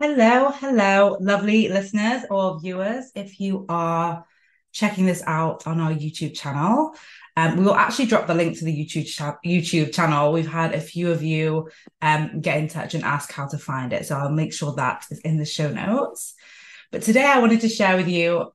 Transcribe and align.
Hello, 0.00 0.52
hello, 0.52 1.16
lovely 1.18 1.68
listeners 1.68 2.22
or 2.30 2.60
viewers. 2.60 3.10
If 3.16 3.40
you 3.40 3.66
are 3.68 4.24
checking 4.70 5.06
this 5.06 5.24
out 5.26 5.66
on 5.66 5.80
our 5.80 5.90
YouTube 5.90 6.38
channel, 6.38 6.94
um, 7.36 7.56
we 7.56 7.64
will 7.64 7.74
actually 7.74 8.06
drop 8.06 8.28
the 8.28 8.34
link 8.34 8.56
to 8.58 8.64
the 8.64 8.72
YouTube 8.72 9.08
cha- 9.08 9.38
YouTube 9.44 9.92
channel. 9.92 10.30
We've 10.30 10.46
had 10.46 10.72
a 10.72 10.80
few 10.80 11.10
of 11.10 11.24
you 11.24 11.68
um, 12.00 12.40
get 12.40 12.58
in 12.58 12.68
touch 12.68 12.94
and 12.94 13.02
ask 13.02 13.32
how 13.32 13.48
to 13.48 13.58
find 13.58 13.92
it, 13.92 14.06
so 14.06 14.16
I'll 14.16 14.30
make 14.30 14.52
sure 14.52 14.72
that 14.76 15.04
is 15.10 15.18
in 15.22 15.36
the 15.36 15.44
show 15.44 15.68
notes. 15.68 16.34
But 16.92 17.02
today, 17.02 17.24
I 17.24 17.40
wanted 17.40 17.62
to 17.62 17.68
share 17.68 17.96
with 17.96 18.06
you 18.06 18.52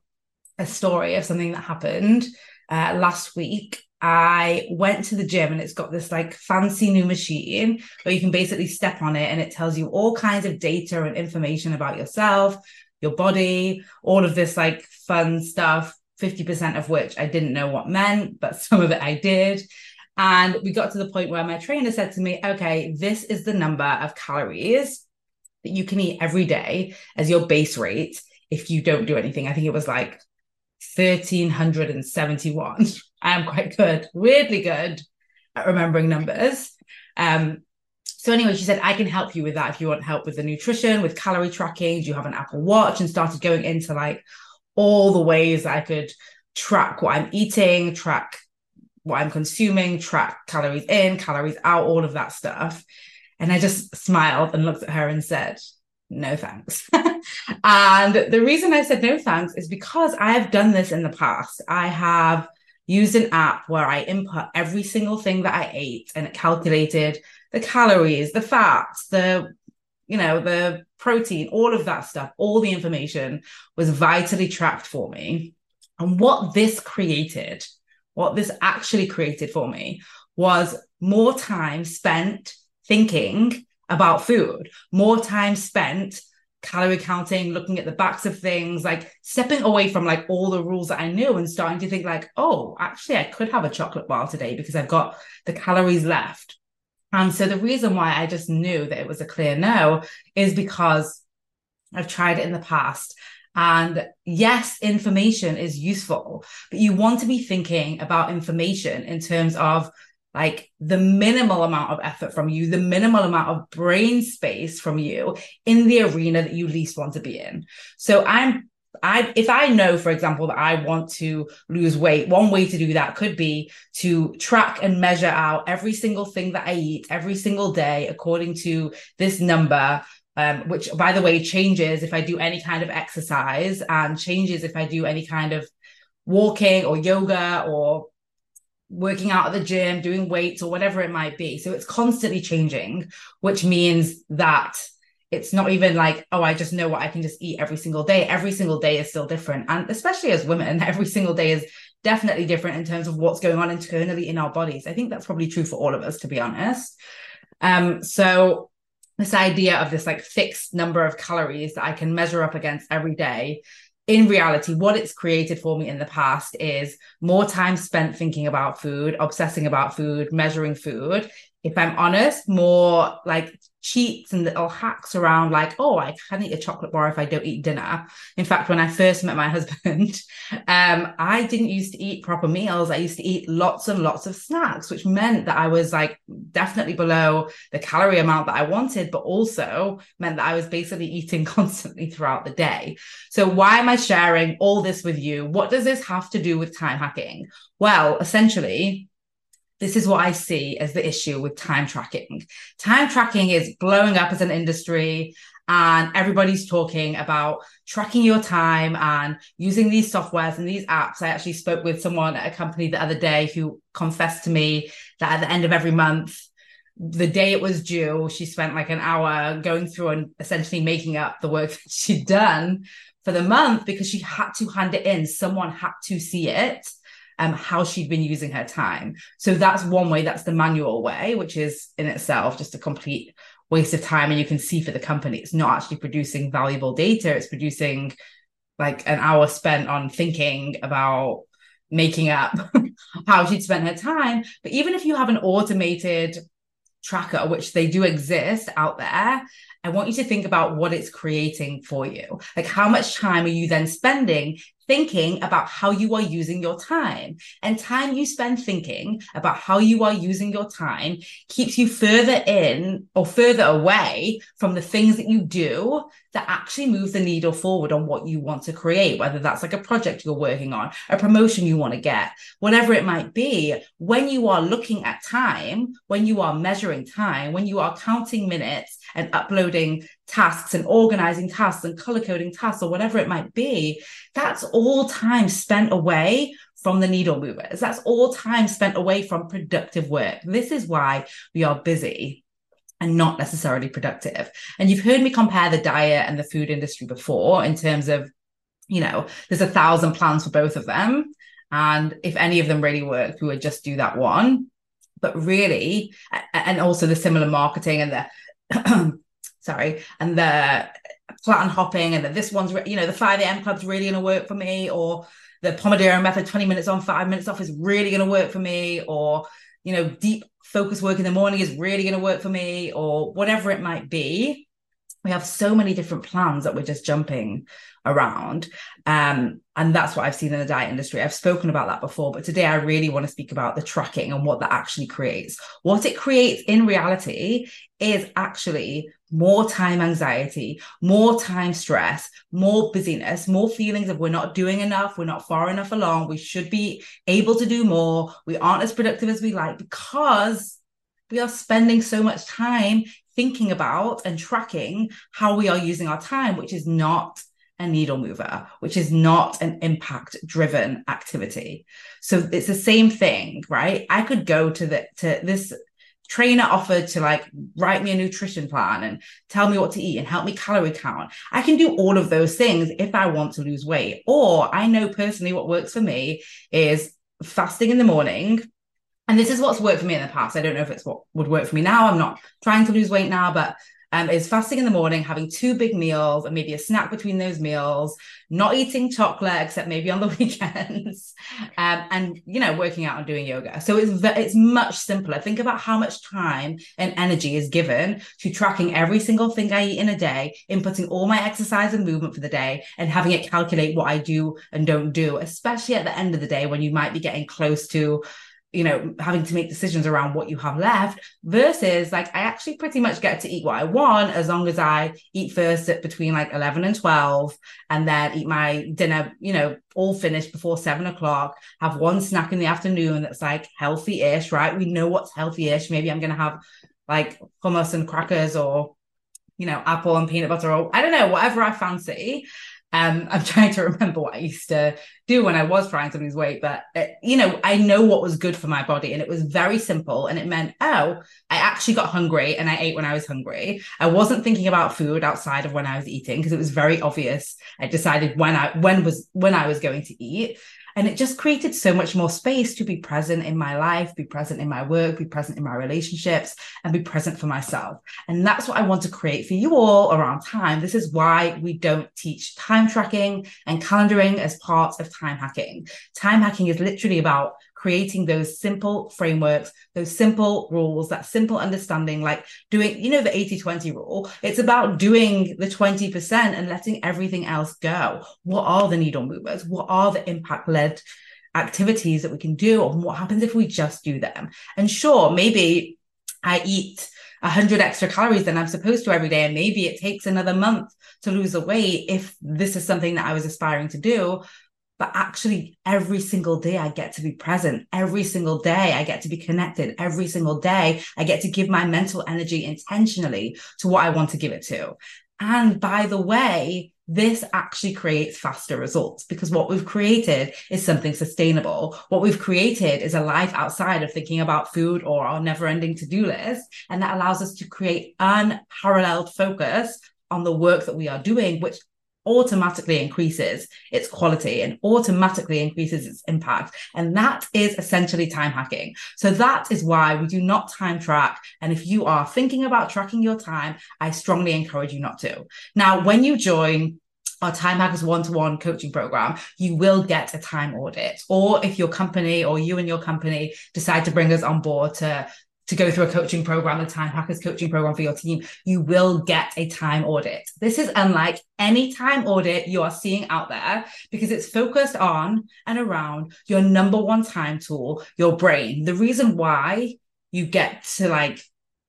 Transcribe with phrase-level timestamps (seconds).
[0.58, 2.24] a story of something that happened
[2.70, 7.06] uh, last week I went to the gym and it's got this like fancy new
[7.06, 10.58] machine where you can basically step on it and it tells you all kinds of
[10.58, 12.54] data and information about yourself,
[13.00, 17.88] your body, all of this like fun stuff, 50% of which I didn't know what
[17.88, 19.62] meant, but some of it I did.
[20.18, 23.44] And we got to the point where my trainer said to me, okay, this is
[23.44, 25.02] the number of calories
[25.62, 29.48] that you can eat every day as your base rate if you don't do anything.
[29.48, 30.20] I think it was like
[30.96, 32.86] 1371.
[33.22, 35.00] I am quite good, weirdly good
[35.56, 36.72] at remembering numbers.
[37.16, 37.62] Um,
[38.04, 40.36] so anyway, she said, I can help you with that if you want help with
[40.36, 42.00] the nutrition, with calorie tracking.
[42.00, 43.00] Do you have an Apple Watch?
[43.00, 44.24] And started going into like
[44.74, 46.10] all the ways I could
[46.54, 48.38] track what I'm eating, track
[49.02, 52.84] what I'm consuming, track calories in, calories out, all of that stuff.
[53.38, 55.58] And I just smiled and looked at her and said,
[56.10, 56.88] no thanks.
[57.64, 61.10] and the reason I said no thanks is because I have done this in the
[61.10, 61.62] past.
[61.68, 62.48] I have
[62.86, 67.18] used an app where I input every single thing that I ate and it calculated
[67.52, 69.54] the calories, the fats, the
[70.06, 73.42] you know, the protein, all of that stuff, all the information
[73.76, 75.54] was vitally tracked for me.
[75.98, 77.64] And what this created,
[78.12, 80.02] what this actually created for me
[80.36, 82.54] was more time spent
[82.86, 86.20] thinking about food, more time spent
[86.64, 90.64] calorie counting, looking at the backs of things, like stepping away from like all the
[90.64, 93.70] rules that I knew and starting to think like, oh, actually I could have a
[93.70, 96.56] chocolate bar today because I've got the calories left.
[97.12, 100.02] And so the reason why I just knew that it was a clear no
[100.34, 101.22] is because
[101.94, 103.14] I've tried it in the past.
[103.54, 109.54] And yes, information is useful, but you want to be thinking about information in terms
[109.54, 109.90] of
[110.34, 114.98] like the minimal amount of effort from you, the minimal amount of brain space from
[114.98, 117.64] you in the arena that you least want to be in.
[117.96, 118.68] So I'm
[119.02, 122.78] I if I know, for example, that I want to lose weight, one way to
[122.78, 127.06] do that could be to track and measure out every single thing that I eat
[127.10, 130.02] every single day according to this number.
[130.36, 134.64] Um, which by the way changes if I do any kind of exercise and changes
[134.64, 135.64] if I do any kind of
[136.26, 138.06] walking or yoga or
[138.88, 141.58] working out at the gym, doing weights or whatever it might be.
[141.58, 144.74] So it's constantly changing, which means that
[145.30, 148.04] it's not even like, oh, I just know what I can just eat every single
[148.04, 148.24] day.
[148.24, 149.66] Every single day is still different.
[149.68, 151.66] And especially as women, every single day is
[152.02, 154.86] definitely different in terms of what's going on internally in our bodies.
[154.86, 157.00] I think that's probably true for all of us, to be honest.
[157.60, 158.70] Um, so
[159.18, 162.90] this idea of this like fixed number of calories that I can measure up against
[162.90, 163.62] every day
[164.06, 168.46] in reality, what it's created for me in the past is more time spent thinking
[168.46, 171.30] about food, obsessing about food, measuring food.
[171.62, 176.54] If I'm honest, more like cheats and little hacks around like, oh, I can eat
[176.54, 178.06] a chocolate bar if I don't eat dinner.
[178.38, 180.20] In fact, when I first met my husband,
[180.66, 182.90] um, I didn't used to eat proper meals.
[182.90, 186.18] I used to eat lots and lots of snacks, which meant that I was like
[186.50, 191.06] definitely below the calorie amount that I wanted, but also meant that I was basically
[191.06, 192.96] eating constantly throughout the day.
[193.30, 195.44] So why am I sharing all this with you?
[195.44, 197.48] What does this have to do with time hacking?
[197.78, 199.08] Well, essentially,
[199.80, 202.42] this is what I see as the issue with time tracking.
[202.78, 205.34] Time tracking is blowing up as an industry
[205.66, 211.22] and everybody's talking about tracking your time and using these softwares and these apps.
[211.22, 214.90] I actually spoke with someone at a company the other day who confessed to me
[215.20, 216.38] that at the end of every month,
[216.96, 221.16] the day it was due, she spent like an hour going through and essentially making
[221.16, 222.84] up the work she'd done
[223.24, 225.26] for the month because she had to hand it in.
[225.26, 226.86] Someone had to see it
[227.38, 229.16] um, how she'd been using her time.
[229.38, 233.34] So that's one way, that's the manual way, which is in itself just a complete
[233.70, 234.30] waste of time.
[234.30, 238.12] And you can see for the company, it's not actually producing valuable data, it's producing
[238.78, 241.42] like an hour spent on thinking about
[241.90, 242.52] making up
[243.26, 244.44] how she'd spent her time.
[244.62, 246.38] But even if you have an automated
[247.02, 249.42] tracker, which they do exist out there,
[249.84, 252.40] I want you to think about what it's creating for you.
[252.56, 256.78] Like, how much time are you then spending thinking about how you are using your
[256.78, 257.36] time.
[257.62, 262.42] And time you spend thinking about how you are using your time keeps you further
[262.46, 267.52] in or further away from the things that you do that actually move the needle
[267.52, 270.90] forward on what you want to create, whether that's like a project you're working on,
[271.08, 273.80] a promotion you want to get, whatever it might be.
[273.98, 278.48] When you are looking at time, when you are measuring time, when you are counting
[278.48, 283.28] minutes and uploading coding tasks and organizing tasks and color coding tasks or whatever it
[283.28, 284.02] might be,
[284.34, 287.80] that's all time spent away from the needle movers.
[287.80, 290.38] That's all time spent away from productive work.
[290.44, 292.44] This is why we are busy
[293.00, 294.50] and not necessarily productive.
[294.78, 298.30] And you've heard me compare the diet and the food industry before in terms of,
[298.86, 301.32] you know, there's a thousand plans for both of them.
[301.72, 304.70] And if any of them really work, we would just do that one.
[305.20, 306.14] But really,
[306.52, 309.18] and also the similar marketing and the,
[309.64, 310.88] sorry, and the
[311.42, 313.62] plan hopping and that this one's, you know, the 5 a.m.
[313.62, 315.26] club's really going to work for me, or
[315.62, 318.58] the Pomodoro method, 20 minutes on, five minutes off is really going to work for
[318.58, 319.46] me, or,
[319.82, 322.92] you know, deep focus work in the morning is really going to work for me,
[322.92, 324.68] or whatever it might be.
[325.24, 327.66] We have so many different plans that we're just jumping
[328.04, 328.68] around.
[329.06, 331.22] Um, and that's what I've seen in the diet industry.
[331.22, 334.32] I've spoken about that before, but today I really want to speak about the tracking
[334.32, 335.58] and what that actually creates.
[335.82, 337.68] What it creates in reality
[337.98, 344.54] is actually more time anxiety, more time stress, more busyness, more feelings of we're not
[344.54, 348.56] doing enough, we're not far enough along, we should be able to do more, we
[348.56, 350.78] aren't as productive as we like because
[351.32, 353.02] we are spending so much time
[353.34, 357.42] thinking about and tracking how we are using our time, which is not
[357.80, 361.86] a needle mover, which is not an impact driven activity.
[362.20, 364.06] So it's the same thing, right?
[364.08, 365.72] I could go to the to this
[366.28, 367.44] trainer offered to like
[367.76, 370.90] write me a nutrition plan and tell me what to eat and help me calorie
[370.90, 371.32] count.
[371.52, 374.22] I can do all of those things if I want to lose weight.
[374.26, 376.42] Or I know personally what works for me
[376.72, 378.62] is fasting in the morning.
[379.26, 380.56] And this is what's worked for me in the past.
[380.56, 382.08] I don't know if it's what would work for me now.
[382.08, 383.76] I'm not trying to lose weight now, but
[384.14, 387.36] um, is fasting in the morning, having two big meals and maybe a snack between
[387.36, 388.16] those meals,
[388.48, 391.34] not eating chocolate except maybe on the weekends,
[391.76, 393.80] um, and you know working out and doing yoga.
[393.80, 395.40] So it's it's much simpler.
[395.40, 399.88] Think about how much time and energy is given to tracking every single thing I
[399.88, 403.32] eat in a day, inputting all my exercise and movement for the day, and having
[403.32, 405.38] it calculate what I do and don't do.
[405.38, 408.22] Especially at the end of the day when you might be getting close to
[408.74, 412.76] you know, having to make decisions around what you have left versus like I actually
[412.76, 416.02] pretty much get to eat what I want as long as I eat first at
[416.02, 417.56] between like 11 and 12
[417.90, 422.52] and then eat my dinner, you know, all finished before seven o'clock, have one snack
[422.52, 424.76] in the afternoon that's like healthy ish, right?
[424.76, 425.90] We know what's healthy ish.
[425.90, 426.58] Maybe I'm going to have
[427.08, 428.96] like hummus and crackers or,
[429.56, 432.46] you know, apple and peanut butter or I don't know, whatever I fancy.
[432.94, 434.96] Um, I'm trying to remember what I used to
[435.26, 438.02] do when I was trying to lose weight, but it, uh, you know, I know
[438.02, 440.28] what was good for my body, and it was very simple.
[440.28, 441.20] And it meant, oh,
[441.50, 443.82] I actually got hungry, and I ate when I was hungry.
[443.98, 447.00] I wasn't thinking about food outside of when I was eating because it was very
[447.00, 447.56] obvious.
[447.80, 450.58] I decided when I when was when I was going to eat,
[450.96, 454.24] and it just created so much more space to be present in my life, be
[454.24, 457.98] present in my work, be present in my relationships, and be present for myself.
[458.28, 460.80] And that's what I want to create for you all around time.
[460.80, 465.88] This is why we don't teach time tracking and calendaring as part of time hacking.
[466.14, 472.22] Time hacking is literally about creating those simple frameworks, those simple rules, that simple understanding,
[472.22, 474.30] like doing, you know, the 80 20 rule.
[474.42, 478.24] It's about doing the 20% and letting everything else go.
[478.42, 479.66] What are the needle movers?
[479.66, 481.02] What are the impact led
[481.54, 482.88] activities that we can do?
[482.88, 484.48] And what happens if we just do them?
[484.78, 485.98] And sure, maybe
[486.42, 487.06] I eat
[487.42, 489.44] 100 extra calories than I'm supposed to every day.
[489.44, 490.90] And maybe it takes another month
[491.24, 494.42] to lose the weight if this is something that I was aspiring to do
[494.98, 497.86] but actually every single day I get to be present.
[497.92, 499.96] Every single day I get to be connected.
[499.98, 504.30] Every single day I get to give my mental energy intentionally to what I want
[504.30, 504.94] to give it to.
[505.40, 511.12] And by the way, this actually creates faster results because what we've created is something
[511.12, 511.98] sustainable.
[512.08, 515.96] What we've created is a life outside of thinking about food or our never ending
[515.96, 516.62] to do list.
[516.88, 519.98] And that allows us to create unparalleled focus
[520.30, 521.76] on the work that we are doing, which
[522.26, 526.74] automatically increases its quality and automatically increases its impact.
[526.94, 528.94] And that is essentially time hacking.
[529.16, 531.40] So that is why we do not time track.
[531.60, 535.44] And if you are thinking about tracking your time, I strongly encourage you not to.
[535.74, 537.00] Now, when you join
[537.42, 541.20] our Time Hackers one to one coaching program, you will get a time audit.
[541.28, 544.94] Or if your company or you and your company decide to bring us on board
[544.94, 545.28] to
[545.68, 548.80] to go through a coaching program, the time hackers coaching program for your team, you
[548.80, 550.48] will get a time audit.
[550.60, 555.44] This is unlike any time audit you are seeing out there because it's focused on
[555.66, 558.84] and around your number one time tool, your brain.
[558.84, 559.94] The reason why
[560.32, 561.40] you get to like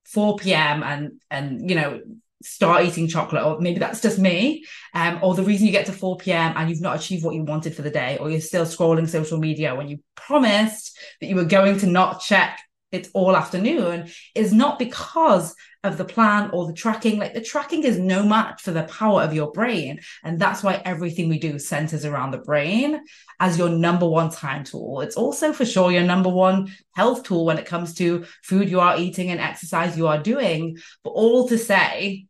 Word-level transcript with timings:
4 0.06 0.36
p.m. 0.36 0.82
and 0.82 1.20
and 1.30 1.68
you 1.68 1.76
know 1.76 2.00
start 2.42 2.84
eating 2.84 3.08
chocolate 3.08 3.42
or 3.42 3.60
maybe 3.60 3.80
that's 3.80 4.00
just 4.00 4.18
me 4.18 4.64
um, 4.94 5.18
or 5.22 5.34
the 5.34 5.42
reason 5.42 5.66
you 5.66 5.72
get 5.72 5.86
to 5.86 5.92
4 5.92 6.18
p.m 6.18 6.52
and 6.54 6.70
you've 6.70 6.82
not 6.82 6.96
achieved 6.96 7.24
what 7.24 7.34
you 7.34 7.42
wanted 7.42 7.74
for 7.74 7.82
the 7.82 7.90
day 7.90 8.18
or 8.18 8.30
you're 8.30 8.40
still 8.40 8.64
scrolling 8.64 9.08
social 9.08 9.38
media 9.38 9.74
when 9.74 9.88
you 9.88 9.98
promised 10.14 10.96
that 11.20 11.26
you 11.26 11.34
were 11.34 11.44
going 11.44 11.78
to 11.78 11.86
not 11.86 12.20
check 12.20 12.60
it's 12.96 13.10
all 13.14 13.36
afternoon 13.36 14.10
is 14.34 14.52
not 14.52 14.78
because 14.78 15.54
of 15.84 15.98
the 15.98 16.04
plan 16.04 16.50
or 16.52 16.66
the 16.66 16.72
tracking. 16.72 17.18
Like 17.18 17.34
the 17.34 17.40
tracking 17.40 17.84
is 17.84 17.98
no 17.98 18.24
match 18.24 18.62
for 18.62 18.72
the 18.72 18.82
power 18.84 19.22
of 19.22 19.32
your 19.32 19.52
brain. 19.52 20.00
And 20.24 20.38
that's 20.38 20.62
why 20.62 20.82
everything 20.84 21.28
we 21.28 21.38
do 21.38 21.58
centers 21.58 22.04
around 22.04 22.32
the 22.32 22.38
brain 22.38 23.00
as 23.38 23.58
your 23.58 23.68
number 23.68 24.08
one 24.08 24.30
time 24.30 24.64
tool. 24.64 25.00
It's 25.00 25.16
also 25.16 25.52
for 25.52 25.64
sure 25.64 25.92
your 25.92 26.02
number 26.02 26.30
one 26.30 26.72
health 26.94 27.22
tool 27.22 27.44
when 27.44 27.58
it 27.58 27.66
comes 27.66 27.94
to 27.94 28.24
food 28.42 28.68
you 28.68 28.80
are 28.80 28.98
eating 28.98 29.30
and 29.30 29.40
exercise 29.40 29.96
you 29.96 30.08
are 30.08 30.22
doing. 30.22 30.78
But 31.04 31.10
all 31.10 31.48
to 31.48 31.58
say, 31.58 32.26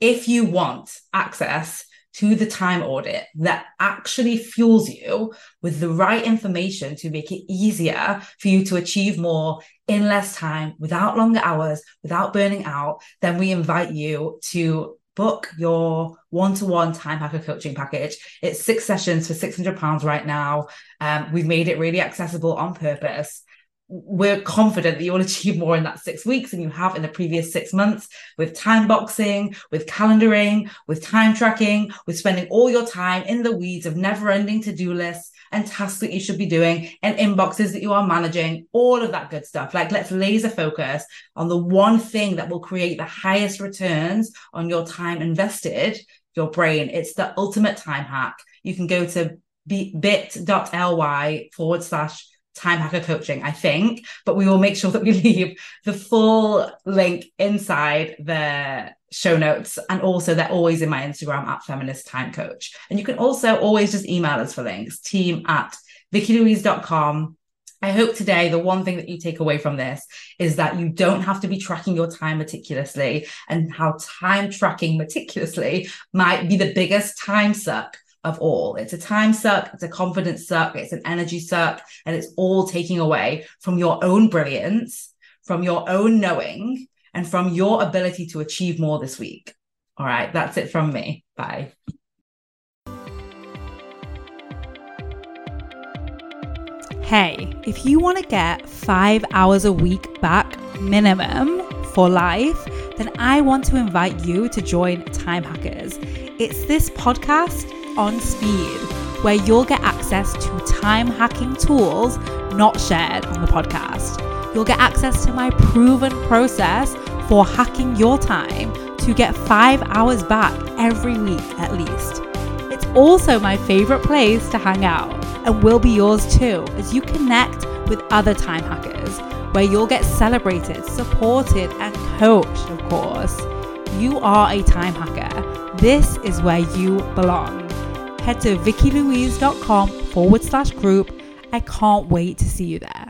if 0.00 0.28
you 0.28 0.44
want 0.44 0.98
access 1.12 1.84
to 2.16 2.34
the 2.34 2.46
time 2.46 2.82
audit 2.82 3.24
that 3.34 3.66
actually 3.78 4.38
fuels 4.38 4.88
you 4.88 5.32
with 5.62 5.80
the 5.80 5.88
right 5.88 6.24
information 6.24 6.96
to 6.96 7.10
make 7.10 7.30
it 7.30 7.44
easier 7.48 8.22
for 8.38 8.48
you 8.48 8.64
to 8.64 8.76
achieve 8.76 9.18
more 9.18 9.60
in 9.86 10.08
less 10.08 10.34
time 10.34 10.74
without 10.78 11.16
longer 11.16 11.40
hours, 11.42 11.82
without 12.02 12.32
burning 12.32 12.64
out, 12.64 13.02
then 13.20 13.38
we 13.38 13.50
invite 13.50 13.92
you 13.92 14.40
to 14.42 14.96
book 15.14 15.50
your 15.58 16.16
one-to-one 16.30 16.92
time 16.92 17.18
hacker 17.18 17.38
coaching 17.38 17.74
package. 17.74 18.16
It's 18.42 18.62
six 18.62 18.84
sessions 18.84 19.26
for 19.26 19.34
600 19.34 19.76
pounds 19.76 20.04
right 20.04 20.26
now. 20.26 20.68
Um, 21.00 21.32
we've 21.32 21.46
made 21.46 21.68
it 21.68 21.78
really 21.78 22.00
accessible 22.00 22.54
on 22.54 22.74
purpose 22.74 23.42
we're 23.88 24.40
confident 24.40 24.98
that 24.98 25.04
you'll 25.04 25.20
achieve 25.20 25.58
more 25.58 25.76
in 25.76 25.84
that 25.84 26.00
six 26.00 26.26
weeks 26.26 26.50
than 26.50 26.60
you 26.60 26.70
have 26.70 26.96
in 26.96 27.02
the 27.02 27.08
previous 27.08 27.52
six 27.52 27.72
months 27.72 28.08
with 28.36 28.54
time 28.54 28.88
boxing, 28.88 29.54
with 29.70 29.86
calendaring, 29.86 30.68
with 30.88 31.02
time 31.02 31.34
tracking, 31.34 31.92
with 32.06 32.18
spending 32.18 32.48
all 32.48 32.68
your 32.68 32.86
time 32.86 33.22
in 33.24 33.42
the 33.42 33.56
weeds 33.56 33.86
of 33.86 33.96
never 33.96 34.30
ending 34.30 34.60
to 34.62 34.74
do 34.74 34.92
lists 34.92 35.30
and 35.52 35.66
tasks 35.66 36.00
that 36.00 36.12
you 36.12 36.18
should 36.18 36.38
be 36.38 36.46
doing 36.46 36.90
and 37.02 37.16
inboxes 37.18 37.72
that 37.72 37.82
you 37.82 37.92
are 37.92 38.06
managing, 38.06 38.66
all 38.72 39.02
of 39.02 39.12
that 39.12 39.30
good 39.30 39.46
stuff. 39.46 39.72
Like, 39.72 39.92
let's 39.92 40.10
laser 40.10 40.48
focus 40.48 41.04
on 41.36 41.46
the 41.46 41.56
one 41.56 42.00
thing 42.00 42.36
that 42.36 42.48
will 42.48 42.60
create 42.60 42.98
the 42.98 43.04
highest 43.04 43.60
returns 43.60 44.32
on 44.52 44.68
your 44.68 44.84
time 44.84 45.22
invested, 45.22 45.96
your 46.34 46.50
brain. 46.50 46.90
It's 46.90 47.14
the 47.14 47.32
ultimate 47.38 47.76
time 47.76 48.04
hack. 48.04 48.36
You 48.64 48.74
can 48.74 48.88
go 48.88 49.06
to 49.06 49.38
bit.ly 49.68 51.48
forward 51.54 51.82
slash 51.84 52.26
time 52.56 52.78
hacker 52.78 53.00
coaching, 53.00 53.42
I 53.42 53.50
think, 53.50 54.06
but 54.24 54.36
we 54.36 54.46
will 54.46 54.58
make 54.58 54.76
sure 54.76 54.90
that 54.90 55.02
we 55.02 55.12
leave 55.22 55.58
the 55.84 55.92
full 55.92 56.70
link 56.84 57.26
inside 57.38 58.16
the 58.18 58.94
show 59.12 59.36
notes. 59.36 59.78
And 59.88 60.02
also, 60.02 60.34
they're 60.34 60.50
always 60.50 60.82
in 60.82 60.88
my 60.88 61.02
Instagram 61.02 61.46
at 61.46 61.64
feminist 61.64 62.06
time 62.06 62.32
coach. 62.32 62.74
And 62.90 62.98
you 62.98 63.04
can 63.04 63.18
also 63.18 63.56
always 63.56 63.92
just 63.92 64.06
email 64.06 64.40
us 64.40 64.54
for 64.54 64.62
links, 64.62 65.00
team 65.00 65.44
at 65.46 65.76
vikkilouise.com. 66.12 67.36
I 67.82 67.92
hope 67.92 68.14
today 68.14 68.48
the 68.48 68.58
one 68.58 68.84
thing 68.84 68.96
that 68.96 69.08
you 69.08 69.18
take 69.18 69.38
away 69.38 69.58
from 69.58 69.76
this 69.76 70.04
is 70.38 70.56
that 70.56 70.78
you 70.78 70.88
don't 70.88 71.20
have 71.20 71.42
to 71.42 71.48
be 71.48 71.58
tracking 71.58 71.94
your 71.94 72.10
time 72.10 72.38
meticulously 72.38 73.26
and 73.48 73.72
how 73.72 73.98
time 74.00 74.50
tracking 74.50 74.96
meticulously 74.96 75.88
might 76.12 76.48
be 76.48 76.56
the 76.56 76.72
biggest 76.72 77.22
time 77.22 77.52
suck 77.52 77.96
of 78.26 78.38
all. 78.40 78.76
It's 78.76 78.92
a 78.92 78.98
time 78.98 79.32
suck, 79.32 79.70
it's 79.72 79.82
a 79.82 79.88
confidence 79.88 80.46
suck, 80.46 80.76
it's 80.76 80.92
an 80.92 81.02
energy 81.04 81.40
suck, 81.40 81.80
and 82.04 82.14
it's 82.16 82.28
all 82.36 82.66
taking 82.66 82.98
away 82.98 83.46
from 83.60 83.78
your 83.78 84.04
own 84.04 84.28
brilliance, 84.28 85.14
from 85.44 85.62
your 85.62 85.88
own 85.88 86.20
knowing, 86.20 86.88
and 87.14 87.26
from 87.26 87.54
your 87.54 87.82
ability 87.82 88.26
to 88.26 88.40
achieve 88.40 88.78
more 88.78 88.98
this 88.98 89.18
week. 89.18 89.54
All 89.96 90.04
right, 90.04 90.32
that's 90.32 90.56
it 90.56 90.70
from 90.70 90.92
me. 90.92 91.24
Bye. 91.36 91.72
Hey, 97.02 97.54
if 97.64 97.86
you 97.86 98.00
want 98.00 98.18
to 98.18 98.24
get 98.24 98.68
five 98.68 99.24
hours 99.30 99.64
a 99.64 99.72
week 99.72 100.20
back 100.20 100.58
minimum 100.80 101.62
for 101.92 102.08
life, 102.08 102.64
then 102.96 103.12
I 103.18 103.40
want 103.40 103.64
to 103.66 103.76
invite 103.76 104.24
you 104.24 104.48
to 104.48 104.60
join 104.60 105.04
Time 105.04 105.44
Hackers. 105.44 105.98
It's 106.38 106.66
this 106.66 106.90
podcast 106.90 107.72
on 107.96 108.20
speed, 108.20 108.78
where 109.22 109.34
you'll 109.34 109.64
get 109.64 109.80
access 109.82 110.32
to 110.32 110.58
time 110.80 111.06
hacking 111.06 111.54
tools 111.56 112.18
not 112.52 112.80
shared 112.80 113.24
on 113.26 113.40
the 113.40 113.46
podcast. 113.46 114.22
You'll 114.54 114.64
get 114.64 114.78
access 114.78 115.24
to 115.26 115.32
my 115.32 115.50
proven 115.50 116.12
process 116.28 116.94
for 117.28 117.44
hacking 117.44 117.96
your 117.96 118.18
time 118.18 118.72
to 118.98 119.14
get 119.14 119.36
five 119.36 119.82
hours 119.82 120.22
back 120.22 120.54
every 120.78 121.18
week 121.18 121.40
at 121.58 121.72
least. 121.72 122.22
It's 122.72 122.86
also 122.86 123.38
my 123.38 123.56
favorite 123.56 124.02
place 124.02 124.48
to 124.50 124.58
hang 124.58 124.84
out 124.84 125.12
and 125.46 125.62
will 125.62 125.78
be 125.78 125.90
yours 125.90 126.36
too 126.36 126.64
as 126.72 126.94
you 126.94 127.02
connect 127.02 127.66
with 127.88 128.02
other 128.10 128.34
time 128.34 128.62
hackers 128.62 129.18
where 129.54 129.64
you'll 129.64 129.86
get 129.86 130.04
celebrated, 130.04 130.84
supported, 130.84 131.70
and 131.80 131.94
coached, 132.18 132.70
of 132.70 132.78
course. 132.88 133.40
You 133.98 134.18
are 134.20 134.50
a 134.50 134.62
time 134.62 134.94
hacker. 134.94 135.76
This 135.76 136.16
is 136.18 136.42
where 136.42 136.58
you 136.58 136.98
belong 137.14 137.65
head 138.26 138.40
to 138.40 138.56
vikkilouise.com 138.56 139.88
forward 140.10 140.42
slash 140.42 140.72
group. 140.72 141.22
I 141.52 141.60
can't 141.60 142.08
wait 142.08 142.38
to 142.38 142.44
see 142.44 142.64
you 142.64 142.80
there. 142.80 143.05